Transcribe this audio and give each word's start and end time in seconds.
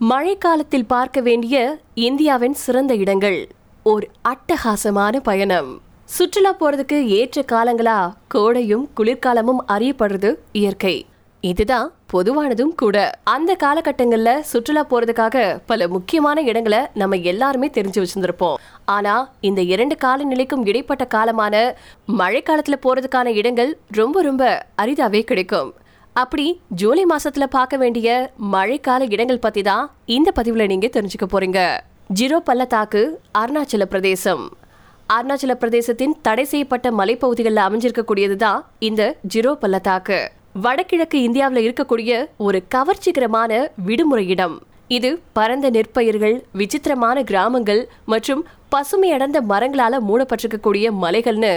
மழைக்காலத்தில் 0.00 0.86
பார்க்க 0.86 1.20
வேண்டிய 1.20 1.78
இந்தியாவின் 1.94 2.54
சிறந்த 2.54 2.94
இடங்கள். 2.94 3.48
ஒரு 3.82 4.08
அட்டகாசமான 4.22 5.16
பயணம். 5.16 5.80
சுற்றுலா 6.04 6.54
போறதுக்கு 6.54 7.06
ஏற்ற 7.06 7.44
காலங்களா? 7.52 8.12
கோடையும் 8.34 8.88
குளிர்காலமும் 8.96 9.58
அறியப்படுறது 9.68 10.34
இயற்கை. 10.52 11.06
இதுதான் 11.40 11.92
பொதுவானதும் 12.12 12.74
கூட. 12.76 13.18
அந்த 13.24 13.56
காலகட்டங்கள்ல 13.62 14.40
சுற்றுலா 14.40 14.86
போறதுக்காக 14.90 15.60
பல 15.66 15.88
முக்கியமான 15.88 16.40
இடங்களை 16.40 16.78
நம்ம 16.94 17.16
எல்லாருமே 17.16 17.68
தெரிஞ்சு 17.68 18.06
வச்சிருந்திருப்போம். 18.06 18.54
ஆனா 18.84 19.30
இந்த 19.40 19.60
இரண்டு 19.62 19.96
காலநிலைக்கும் 20.04 20.68
இடைப்பட்ட 20.68 21.06
காலமான 21.14 21.72
மழைக்காலத்துல 22.18 22.74
போறதுக்கான 22.82 23.26
இடங்கள் 23.26 23.78
ரொம்ப 23.90 24.22
ரொம்ப 24.22 24.66
அரிதாவே 24.82 25.20
கிடைக்கும். 25.20 25.74
அப்படி 26.20 26.44
ஜூலை 26.80 27.02
மாசத்துல 27.10 27.44
பார்க்க 27.54 27.76
வேண்டிய 27.82 28.08
மழைக்கால 28.52 29.02
இடங்கள் 29.14 29.44
பத்தி 29.44 29.62
தான் 29.68 29.84
இந்த 30.16 30.28
பதிவுல 30.36 30.64
நீங்க 30.72 30.86
தெரிஞ்சுக்க 30.94 31.26
போறீங்க. 31.32 31.60
ஜிரோ 32.18 32.36
பள்ளத்தாக்கு 32.48 33.02
அருணாச்சல 33.40 33.84
பிரதேசம். 33.92 34.42
அருணாச்சல 35.16 35.54
பிரதேசத்தின் 35.62 36.14
தடை 36.26 36.44
செய்யப்பட்ட 36.52 36.90
மலைப்பகுதிகளில் 37.00 37.62
அமைஞ்சிருக்கக்கூடியதுதான் 37.66 38.60
இந்த 38.88 39.02
ஜிரோ 39.34 39.52
பள்ளத்தாக்கு 39.62 40.18
வடகிழக்கு 40.64 41.18
இந்தியாவில் 41.26 41.64
இருக்கக்கூடிய 41.66 42.12
ஒரு 42.46 42.60
கவர்ச்சிகரமான 42.74 43.60
விடுமுறை 43.88 44.24
இடம். 44.34 44.56
இது 44.96 45.10
பரந்த 45.38 45.70
நெற்பயிர்கள் 45.76 46.36
விசித்திரமான 46.60 47.22
கிராமங்கள் 47.30 47.82
மற்றும் 48.12 48.42
பசுமை 48.74 49.10
அடர்ந்த 49.16 49.40
மரங்களால 49.52 50.00
மூடப்பட்டிருக்கக்கூடிய 50.08 50.88
மலைகள்னு 51.04 51.52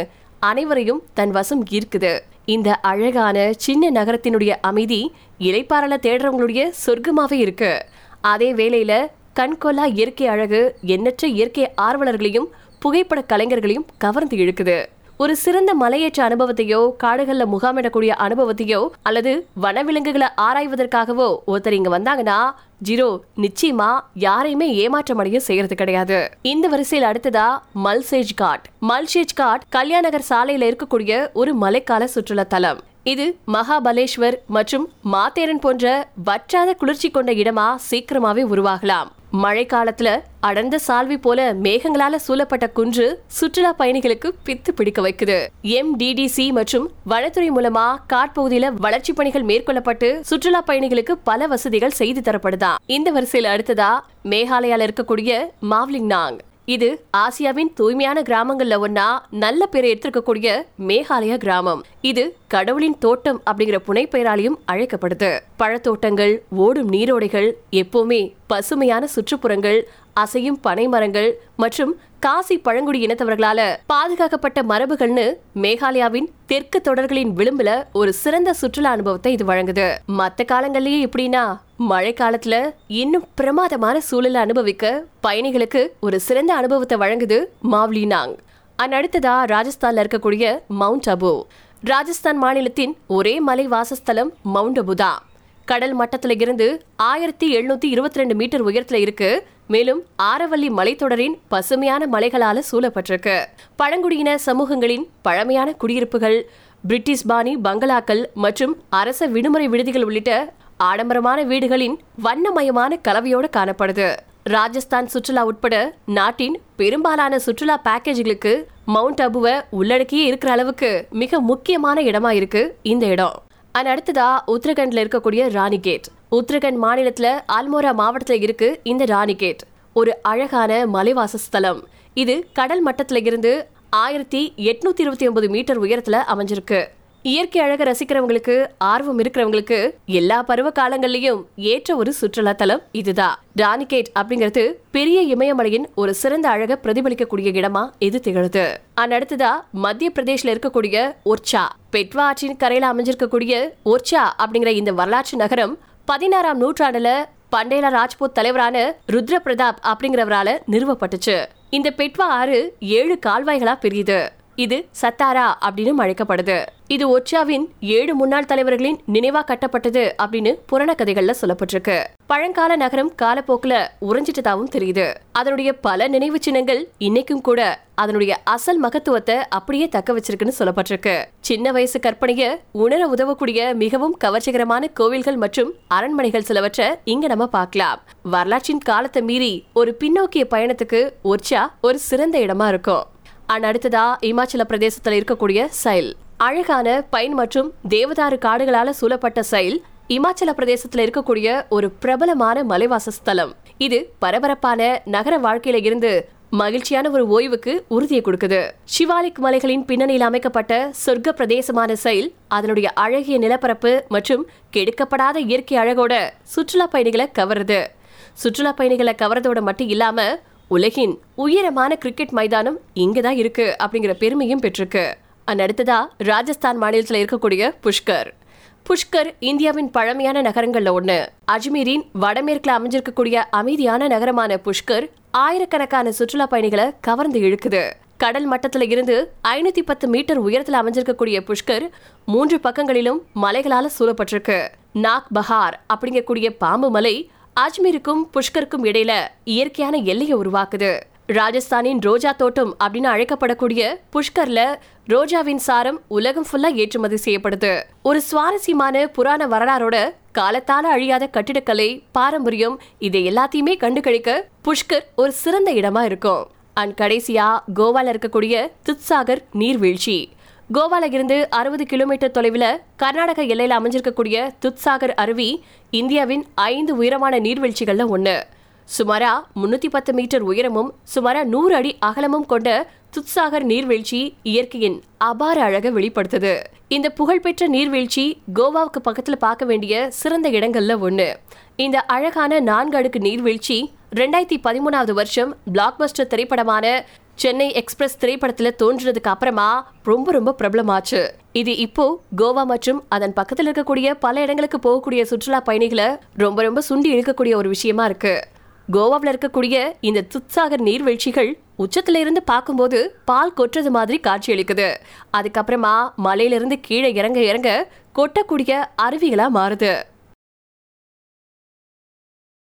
அனைவரையும் 0.50 1.02
தன் 1.20 1.34
வசம் 1.38 1.64
ஈர்க்குது. 1.78 2.14
இந்த 2.46 2.76
அழகான 2.76 3.54
சின்ன 3.58 4.04
நகரத்தினுடைய 4.04 4.50
அமைதி 4.62 5.12
இலைப்பாறல 5.40 5.98
தேடுறவங்களுடைய 5.98 6.72
சொர்க்கமாவே 6.86 7.32
இருக்கு. 7.32 7.86
அதே 8.22 8.54
வேளையில 8.54 9.08
கண்கொல்லா 9.34 9.86
இயற்கை 9.86 10.28
அழகு 10.28 10.76
எண்ணற்ற 10.82 11.28
இயற்கை 11.28 11.72
ஆர்வலர்களையும் 11.82 12.48
புகைப்பட 12.80 13.24
கலைஞர்களையும் 13.30 13.86
கவர்ந்து 13.98 14.38
இழுக்குது. 14.38 14.86
ஒரு 15.18 15.36
சிறந்த 15.36 15.76
மலையேற்ற 15.76 16.20
அனுபவத்தையோ 16.28 16.80
காடுகள்ல 17.04 17.44
முகாமிடக்கூடிய 17.54 18.12
அனுபவத்தையோ 18.26 18.90
அல்லது 19.02 19.48
வனவிலங்குகளை 19.62 20.28
ஆராய்வதற்காகவோ 20.38 21.38
ஒருத்தர் 21.48 21.72
இங்க 21.72 22.00
வந்தாங்கன்னா 22.00 22.40
ஜீரோ 22.84 23.20
நிச்சயமா 23.38 24.00
யாரையுமே 24.14 24.74
ஏமாற்றம் 24.76 25.18
அடைய 25.18 25.40
செய்யறது 25.40 25.76
கிடையாது. 25.76 26.30
இந்த 26.42 26.68
வரிசையில் 26.68 27.10
அடுத்ததா 27.10 27.48
மல்சேஜ் 27.86 28.34
காட். 28.36 28.66
மல்சேஜ் 28.90 29.36
காட் 29.36 29.64
கல்யாணகர் 29.72 30.30
சாலையில 30.30 30.70
இருக்கக்கூடிய 30.72 31.32
ஒரு 31.34 31.54
மலைக்கால 31.56 32.04
சுற்றுலா 32.04 32.44
தலம். 32.44 32.82
இது 33.04 33.38
மகாபலேஸ்வர் 33.54 34.36
மற்றும் 34.48 34.90
மாத்தேரன் 35.14 35.64
போன்ற 35.66 36.08
வற்றாத 36.24 36.74
குளிர்ச்சி 36.74 37.12
கொண்ட 37.12 37.32
இடமா 37.32 37.76
சீக்கிரமாவே 37.92 38.44
உருவாகலாம். 38.54 39.12
மழை 39.32 39.66
காலத்துல 39.66 40.22
அடர்ந்த 40.40 40.80
சால்வி 40.88 41.18
போல 41.22 41.54
மேகங்களால 41.54 42.16
சூழப்பட்ட 42.16 42.70
குன்று 42.70 43.24
சுற்றுலா 43.28 43.76
பயணிகளுக்கு 43.80 44.34
பித்து 44.46 44.72
பிடிக்க 44.76 45.02
வைக்குது. 45.02 45.48
எம்டிடிசி 45.64 46.52
மற்றும் 46.52 46.92
வனத்துறை 47.10 47.52
மூலமா 47.52 47.96
காட்பகுதியில 48.14 48.74
வளர்ச்சி 48.76 49.14
பணிகள் 49.14 49.44
மேற்கொள்ளப்பட்டு 49.44 50.20
சுற்றுலா 50.20 50.64
பயணிகளுக்கு 50.68 51.12
பல 51.24 51.48
வசதிகள் 51.48 51.90
செய்து 51.90 52.32
தரப்படுதா? 52.32 52.76
இந்த 52.86 53.12
வரிசையில் 53.12 53.52
அடுத்ததா 53.52 54.00
மேகாலயால 54.24 54.88
இருக்கக்கூடிய 54.88 55.50
மாவ்லிங் 55.70 56.06
நாங். 56.06 56.38
இது 56.76 56.88
ஆசியாவின் 57.18 57.72
தூய்மையான 57.78 58.18
கிராமங்கள்ல 58.28 58.76
ஒன்னா 58.86 59.06
நல்ல 59.44 59.62
பேரை 59.66 59.88
எடுத்திருக்கக்கூடிய 59.94 60.50
மேகாலயா 60.90 61.38
கிராமம். 61.46 61.82
இது 62.10 62.24
கடவுளின் 62.54 62.98
தோட்டம் 63.06 63.40
அப்படிங்கிற 63.50 63.78
புனைப்பெயராலையும் 63.88 64.60
அழைக்கப்படுது. 64.72 65.32
பழத்தோட்டங்கள் 65.62 66.34
ஓடும் 66.66 66.92
நீரோடைகள் 66.92 67.50
எப்பவுமே 67.82 68.22
பசுமையான 68.52 69.04
சுற்றுப்புறங்கள் 69.16 69.80
அசையும் 70.24 70.62
பனை 70.62 70.86
மரங்கள் 70.94 71.30
மற்றும் 71.64 71.92
காசி 72.26 72.56
பழங்குடி 72.66 73.00
இனத்தவர்களால 73.06 73.60
பாதுகாக்கப்பட்ட 73.92 74.60
மரபுகள்னு 74.72 75.26
மேகாலயாவின் 75.64 76.28
தெற்கு 76.52 76.80
தொடர்களின் 76.88 77.32
விளிம்புல 77.38 77.70
ஒரு 78.00 78.12
சிறந்த 78.24 78.50
சுற்றுலா 78.62 78.90
அனுபவத்தை 78.96 79.32
இது 79.38 79.46
வழங்குது. 79.46 79.88
மத்த 80.20 80.42
காலங்கள்லயே 80.52 81.00
எப்படின்னா 81.08 81.44
மழைக்காலத்துல 81.90 82.56
இன்னும் 82.88 83.26
பிரமாதமான 83.36 84.00
சூழலை 84.00 84.42
அனுபவிக்க 84.42 85.04
பயணிகளுக்கு 85.28 85.88
ஒரு 86.00 86.20
சிறந்த 86.20 86.54
அனுபவத்தை 86.54 86.98
வழங்குது 86.98 87.38
மாவ்லினாங் 87.72 88.34
அடுத்ததா 88.78 89.34
ராஜஸ்தான்ல 89.54 90.04
இருக்கக்கூடிய 90.04 90.60
மவுண்ட் 90.68 91.08
அபு. 91.08 91.44
ராஜஸ்தான் 91.84 92.38
மாநிலத்தின் 92.38 92.98
ஒரே 93.08 93.40
மலை 93.40 93.68
வாசஸ்தலம் 93.68 94.32
மவுண்ட் 94.44 94.80
அபு 94.80 94.94
தான். 94.94 95.20
கடல் 95.66 96.00
மட்டத்துல 96.00 96.42
இருந்து 96.42 96.68
ஆயிரத்தி 96.96 97.48
எழுநூத்தி 97.58 97.86
இருபத்தி 97.86 98.20
ரெண்டு 98.20 98.36
மீட்டர் 98.36 98.66
உயரத்துல 98.66 98.94
இருக்கு. 98.94 99.48
மேலும் 99.68 100.02
ஆரவல்லி 100.24 100.70
மலைத்தொடரின் 100.70 101.36
பசுமையான 101.48 102.08
மலைகளால 102.12 102.62
சூழப்பட்டிருக்கு. 102.72 103.46
பழங்குடியின 103.76 104.38
சமூகங்களின் 104.46 105.06
பழமையான 105.22 105.74
குடியிருப்புகள் 105.74 106.50
பிரிட்டிஷ் 106.88 107.26
பாணி 107.26 107.58
பங்களாக்கள் 107.58 108.26
மற்றும் 108.34 108.74
அரச 108.90 109.26
விடுமுறை 109.26 109.68
விடுதிகள் 109.68 110.04
உள்ளிட்ட 110.04 110.54
ஆடம்பரமான 110.88 111.40
வீடுகளின் 111.44 111.96
வண்ணமயமான 112.26 112.98
கலவையோடு 113.08 113.48
காணப்படுது. 113.58 114.08
ராஜஸ்தான் 114.44 115.08
சுற்றுலா 115.08 115.42
உட்பட 115.50 115.76
நாட்டின் 116.18 116.56
பெரும்பாலான 116.76 117.40
சுற்றுலா 117.40 117.76
பேக்கேஜ்களுக்கு 117.86 118.54
மவுண்ட் 118.86 119.22
அபுவை 119.22 119.54
உள்ளடக்கியே 119.80 120.24
இருக்கிற 120.30 120.52
அளவுக்கு 120.52 120.90
மிக 121.22 121.40
முக்கியமான 121.50 122.02
இடமா 122.02 122.32
இருக்கு 122.40 122.62
இந்த 122.94 123.06
இடம். 123.06 123.36
அண்ட் 123.72 123.90
அடுத்ததா 123.94 124.30
உத்தரகண்ட்ல 124.48 125.04
இருக்கக்கூடிய 125.04 125.42
ராணி 125.58 125.80
கேட் 125.80 126.08
உத்தரகண்ட் 126.32 126.80
மாநிலத்துல 126.86 127.28
ஆல்மோரா 127.58 127.92
மாவட்டத்துல 128.02 128.42
இருக்கு 128.48 128.70
இந்த 128.84 129.06
ராணி 129.06 129.36
கேட் 129.36 129.64
ஒரு 129.94 130.12
அழகான 130.22 130.72
மலைவாச 130.86 131.38
ஸ்தலம். 131.46 131.82
இது 132.14 132.36
கடல் 132.54 132.84
மட்டத்துல 132.86 133.26
இருந்து 133.26 133.54
ஆயிரத்தி 133.90 134.42
எட்நூத்தி 134.58 135.04
இருபத்தி 135.04 135.28
ஒன்பது 135.28 135.50
மீட்டர் 135.50 135.82
உயரத்துல 135.82 136.18
அமைஞ்சிருக்கு. 136.34 136.82
இயற்கை 137.24 137.62
அழக 137.62 137.84
ரசிக்கிறவங்களுக்கு 137.84 138.68
ஆர்வம் 138.78 139.20
இருக்கிறவங்களுக்கு 139.20 139.92
எல்லா 140.06 140.44
பருவ 140.44 140.72
காலங்கள்லயும் 140.80 141.44
ஏற்ற 141.56 141.96
ஒரு 141.96 142.14
சுற்றுலா 142.14 142.52
தலம் 142.52 142.82
இதுதான் 142.92 143.40
டானிகேட் 143.56 144.10
அப்படிங்கிறது 144.20 144.74
பெரிய 144.92 145.36
இமயமலையின் 145.36 145.86
ஒரு 145.96 146.14
சிறந்த 146.14 146.50
அழக 146.50 146.80
பிரதிபலிக்கக்கூடிய 146.84 147.52
இடமா 147.52 147.90
இது 148.00 148.20
திகழுது. 148.24 148.66
அடுத்ததா 149.02 149.52
மத்திய 149.72 150.12
பிரதேஷ்ல 150.16 150.54
இருக்கக்கூடிய 150.54 151.16
ஒர்ச்சா. 151.26 151.64
பெட்வா 151.92 152.20
ஆற்றின் 152.20 152.58
கரையில 152.58 152.94
அமைஞ்சிருக்கக்கூடிய 152.94 153.70
ஒர்ச்சா 153.86 154.24
அப்படிங்கிற 154.38 154.68
இந்த 154.68 154.92
வரலாற்று 154.92 155.38
நகரம் 155.38 155.78
பதினாறாம் 156.06 156.62
நூற்றாண்டுல 156.62 157.24
பண்டேலா 157.50 157.90
ராஜ்பூத் 157.92 158.32
தலைவரான 158.34 158.96
ருத்ர 159.12 159.38
பிரதாப் 159.46 159.82
அப்படிங்கிறவரால 159.84 160.58
நிறுவப்பட்டுச்சு. 160.72 161.46
இந்த 161.70 161.94
பெட்வா 161.98 162.28
ஆறு 162.42 162.76
ஏழு 162.80 163.20
கால்வாய்களா 163.26 163.76
பிரியுது. 163.82 164.28
இது 164.66 164.78
சத்தாரா 165.02 165.48
அப்படின்னு 165.66 165.92
அழைக்கப்படுது. 166.04 166.56
இது 166.96 167.06
ஒச்சாவின் 167.18 167.66
ஏழு 167.98 168.14
முன்னாள் 168.20 168.48
தலைவர்களின் 168.50 168.98
நினைவா 169.16 169.42
கட்டப்பட்டது 169.50 170.04
அப்படின்னு 170.24 170.52
புராண 170.70 170.92
கதைகள்ல 170.98 171.34
சொல்லப்பட்டிருக்கு. 171.42 171.98
பழங்கால 172.32 172.72
நகரம் 172.82 173.12
காலப்போக்குல 173.22 173.76
உறைஞ்சிட்டதாவும் 174.08 174.72
தெரியுது. 174.76 175.06
அதனுடைய 175.40 175.70
பல 175.86 176.08
நினைவு 176.16 176.40
சின்னங்கள் 176.46 176.82
இன்னைக்கும் 177.08 177.46
கூட 177.48 177.62
அதனுடைய 178.02 178.34
அசல் 178.54 178.82
மகத்துவத்தை 178.86 179.38
அப்படியே 179.58 179.88
தக்க 179.96 180.10
வச்சிருக்குன்னு 180.14 180.58
சொல்லப்பட்டிருக்கு. 180.60 181.16
சின்ன 181.50 181.72
வயசு 181.78 182.00
கற்பனைய 182.06 182.44
உணர 182.84 183.02
உதவக்கூடிய 183.16 183.62
மிகவும் 183.84 184.18
கவர்ச்சிகரமான 184.24 184.92
கோவில்கள் 185.00 185.42
மற்றும் 185.46 185.72
அரண்மனைகள் 185.98 186.48
சிலவற்றை 186.50 186.90
இங்க 187.14 187.28
நம்ம 187.34 187.48
பார்க்கலாம். 187.58 188.02
வரலாற்றின் 188.36 188.86
காலத்தை 188.92 189.24
மீறி 189.32 189.54
ஒரு 189.82 189.94
பின்னோக்கிய 190.02 190.46
பயணத்துக்கு 190.54 191.02
ஒர்ச்சா 191.32 191.64
ஒரு 191.88 192.00
சிறந்த 192.10 192.38
இடமா 192.46 192.68
இருக்கும். 192.76 193.06
அண்ட் 193.52 193.66
அடுத்ததா 193.70 194.04
இமாச்சல 194.30 194.64
பிரதேசத்தில் 194.72 195.16
இருக்கக்கூடிய 195.20 195.62
சைல். 195.84 196.10
அழகான 196.48 196.88
பைன் 197.14 197.34
மற்றும் 197.40 197.70
தேவதாரு 197.94 198.38
காடுகளால 198.46 198.90
சூழப்பட்ட 199.00 199.40
சைல் 199.52 199.78
இமாச்சல 200.16 200.52
பிரதேசத்துல 200.60 201.04
இருக்கக்கூடிய 201.06 201.48
ஒரு 201.76 201.88
பிரபலமான 202.04 202.64
மலைவாச 202.64 203.12
ஸ்தலம். 203.18 203.52
இது 203.88 204.00
பரபரப்பான 204.20 205.02
நகர 205.16 205.38
வாழ்க்கையில 205.46 205.80
இருந்து 205.88 206.12
மகிழ்ச்சியான 206.62 207.10
ஒரு 207.10 207.24
ஓய்வுக்கு 207.36 207.74
உறுதியை 207.96 208.22
கொடுக்குது. 208.26 208.62
சிவாலிக் 208.96 209.42
மலைகளின் 209.46 209.86
பின்னணியில் 209.90 210.28
அமைக்கப்பட்ட 210.30 210.74
சொர்க்க 211.06 211.30
பிரதேசமான 211.40 211.96
செயல் 212.06 212.30
அதனுடைய 212.58 212.88
அழகிய 213.06 213.38
நிலப்பரப்பு 213.38 213.94
மற்றும் 214.16 214.46
கெடுக்கப்படாத 214.76 215.38
இயற்கை 215.50 215.78
அழகோட 215.84 216.14
சுற்றுலா 216.54 216.88
பயணிகளை 216.96 217.28
கவருது. 217.40 217.82
சுற்றுலா 218.42 218.72
பயணிகளை 218.72 219.14
கவரதோட 219.22 219.60
மட்டும் 219.62 219.92
இல்லாம 219.96 220.22
உலகின் 220.72 221.20
உயரமான 221.36 221.96
கிரிக்கெட் 221.96 222.30
மைதானம் 222.30 222.80
இங்கதான் 222.96 223.38
இருக்கு 223.38 223.76
அப்படிங்கிற 223.84 224.14
பெருமையும் 224.14 224.60
பெற்றிருக்கு. 224.62 225.14
அடுத்ததா 225.52 226.08
ராஜஸ்தான் 226.18 226.78
மாநிலத்தில் 226.78 227.26
இருக்கக்கூடிய 227.26 227.74
புஷ்கர். 227.84 228.30
புஷ்கர் 228.90 229.34
இந்தியாவின் 229.40 229.92
பழமையான 229.92 230.42
நகரங்கள்ல 230.42 230.94
ஒண்ணு. 231.00 231.18
அஜ்மீரின் 231.52 232.04
வடமேற்குல 232.22 232.78
அமைஞ்சிருக்கக்கூடிய 232.78 233.34
அமைதியான 233.34 234.08
நகரமான 234.08 234.60
புஷ்கர் 234.64 235.10
ஆயிரக்கணக்கான 235.32 236.12
சுற்றுலா 236.12 236.46
பயணிகளை 236.46 236.92
கவர்ந்து 237.02 237.40
இழுக்குது. 237.40 237.92
கடல் 238.18 238.52
மட்டத்துல 238.52 238.90
இருந்து 238.92 239.32
ஐநூத்தி 239.48 239.82
பத்து 239.86 240.08
மீட்டர் 240.08 240.44
உயரத்துல 240.44 240.80
அமைஞ்சிருக்கக்கூடிய 240.82 241.52
புஷ்கர் 241.52 241.90
மூன்று 242.26 242.60
பக்கங்களிலும் 242.60 243.22
மலைகளால 243.42 243.90
சூழப்பட்டிருக்கு. 244.00 244.68
நாக் 244.94 245.28
பஹார் 245.36 245.74
அப்படிங்கக்கூடிய 245.94 246.56
பாம்பு 246.58 246.90
மலை 246.90 247.30
அஜ்மீருக்கும் 247.60 248.22
புஷ்கருக்கும் 248.34 248.84
இடையில 248.84 249.28
இயற்கையான 249.44 249.98
எல்லையை 249.98 250.38
உருவாக்குது. 250.38 251.00
ராஜஸ்தானின் 251.28 252.00
ரோஜா 252.00 252.32
தோட்டம் 252.32 252.76
அப்படின்னு 252.84 253.10
அழைக்கப்படக்கூடிய 253.14 253.96
புஷ்கர்ல 254.14 254.76
ரோஜாவின் 255.08 255.56
சாரம் 255.56 256.02
உலகம் 256.08 256.46
ஃபுல்லா 256.52 256.74
ஏற்றுமதி 256.74 257.18
செய்யப்படுது. 257.26 257.82
ஒரு 258.04 258.22
சுவாரஸ்யமான 258.22 259.08
புராண 259.08 259.48
வரலாறோட 259.48 260.14
காலத்தால 260.38 260.90
அழியாத 260.96 261.28
கட்டிடக்கலை 261.28 262.04
பாரம்பரியம் 262.12 262.82
இதை 263.00 263.28
எல்லாத்தையுமே 263.28 263.78
கண்டுகளிக்க 263.78 264.42
புஷ்கர் 264.64 265.04
ஒரு 265.16 265.32
சிறந்த 265.32 265.72
இடமா 265.74 266.04
இருக்கும். 266.04 266.48
அண்ட் 266.74 267.00
கடைசியா 267.00 267.60
கோவால 267.76 268.16
இருக்கக்கூடிய 268.16 268.72
துத்சாகர் 268.86 269.44
நீர்வீழ்ச்சி. 269.52 270.30
கோவால 270.72 271.06
இருந்து 271.14 271.50
அறுபது 271.50 271.86
கிலோமீட்டர் 271.86 272.32
தொலைவில் 272.32 272.80
கர்நாடக 272.96 273.44
எல்லையில் 273.44 273.78
அமைஞ்சிருக்கக்கூடிய 273.80 274.50
துத்சாகர் 274.66 275.14
அருவி 275.16 275.48
இந்தியாவின் 275.92 276.44
ஐந்து 276.56 276.98
உயரமான 276.98 277.40
நீர்வீழ்ச்சிகளில் 277.40 278.08
ஒன்று 278.08 278.36
சுமாரா 278.90 279.32
முன்னூத்தி 279.56 279.90
பத்து 279.90 280.14
மீட்டர் 280.14 280.42
உயரமும் 280.42 280.94
சுமாரா 281.16 281.44
நூறு 281.44 281.76
அடி 281.76 281.96
அகலமும் 282.00 282.46
கொண்ட 282.46 282.70
துத்சாகர் 283.18 283.66
நீர்வீழ்ச்சி 283.66 284.20
இயற்கையின் 284.44 284.98
அபார 285.18 285.64
அழகை 285.64 285.92
வெளிப்படுத்துது. 285.92 286.54
இந்த 286.88 287.10
புகழ்பெற்ற 287.10 287.68
நீர்வீழ்ச்சி 287.68 288.26
கோவாவுக்கு 288.56 289.02
பக்கத்தில் 289.04 289.38
பார்க்க 289.38 289.66
வேண்டிய 289.66 290.10
சிறந்த 290.12 290.50
இடங்கள்ல 290.50 291.00
ஒன்று 291.00 291.40
இந்த 291.76 292.00
அழகான 292.00 292.60
நான்கு 292.60 292.98
அடுக்கு 292.98 293.20
நீர்வீழ்ச்சி 293.20 293.78
ரெண்டாயிரத்தி 294.16 294.60
பதிமூணாவது 294.64 295.14
வருஷம் 295.14 295.52
பிளாக்பஸ்டர் 295.74 296.28
திரைப்படமான 296.28 296.86
சென்னை 297.42 297.74
எக்ஸ்பிரஸ் 297.74 298.18
திரைப்படத்துல 298.22 298.70
தோன்றினதுக்கு 298.82 299.30
அப்புறமா 299.34 299.68
ரொம்ப 300.04 300.32
ரொம்ப 300.32 300.56
பிரபலமாச்சு. 300.60 301.22
இது 301.52 301.78
இப்போ 301.78 302.06
கோவா 302.38 302.64
மற்றும் 302.72 303.00
அதன் 303.10 303.34
பக்கத்துல 303.36 303.72
இருக்கக்கூடிய 303.72 304.14
பல 304.26 304.42
இடங்களுக்கு 304.42 304.80
போகக்கூடிய 304.86 305.22
சுற்றுலா 305.22 305.60
பயணிகளை 305.60 306.08
ரொம்ப 306.44 306.62
ரொம்ப 306.62 306.82
சுண்டி 306.90 307.10
இழுக்கக்கூடிய 307.14 307.56
ஒரு 307.56 307.70
விஷயமா 307.70 308.06
இருக்கு. 308.06 308.36
கோவாவில் 308.92 309.32
இருக்கக்கூடிய 309.34 309.78
இந்த 310.02 310.24
துத்சாகர் 310.34 310.86
நீர்வீழ்ச்சிகள் 310.90 311.52
உச்சத்துல 311.80 312.22
இருந்து 312.24 312.44
பார்க்கும்போது 312.44 313.00
பால் 313.26 313.56
கொட்டுறது 313.58 313.92
மாதிரி 313.98 314.20
காட்சியளிக்குது 314.28 314.90
அதுக்கப்புறமா 315.38 315.96
மலையிலிருந்து 316.16 316.80
கீழே 316.80 317.12
இறங்க 317.14 317.40
இறங்க 317.52 317.72
கொட்டக்கூடிய 318.20 318.86
அருவிகளா 319.02 319.48
மாறுது. 319.60 319.94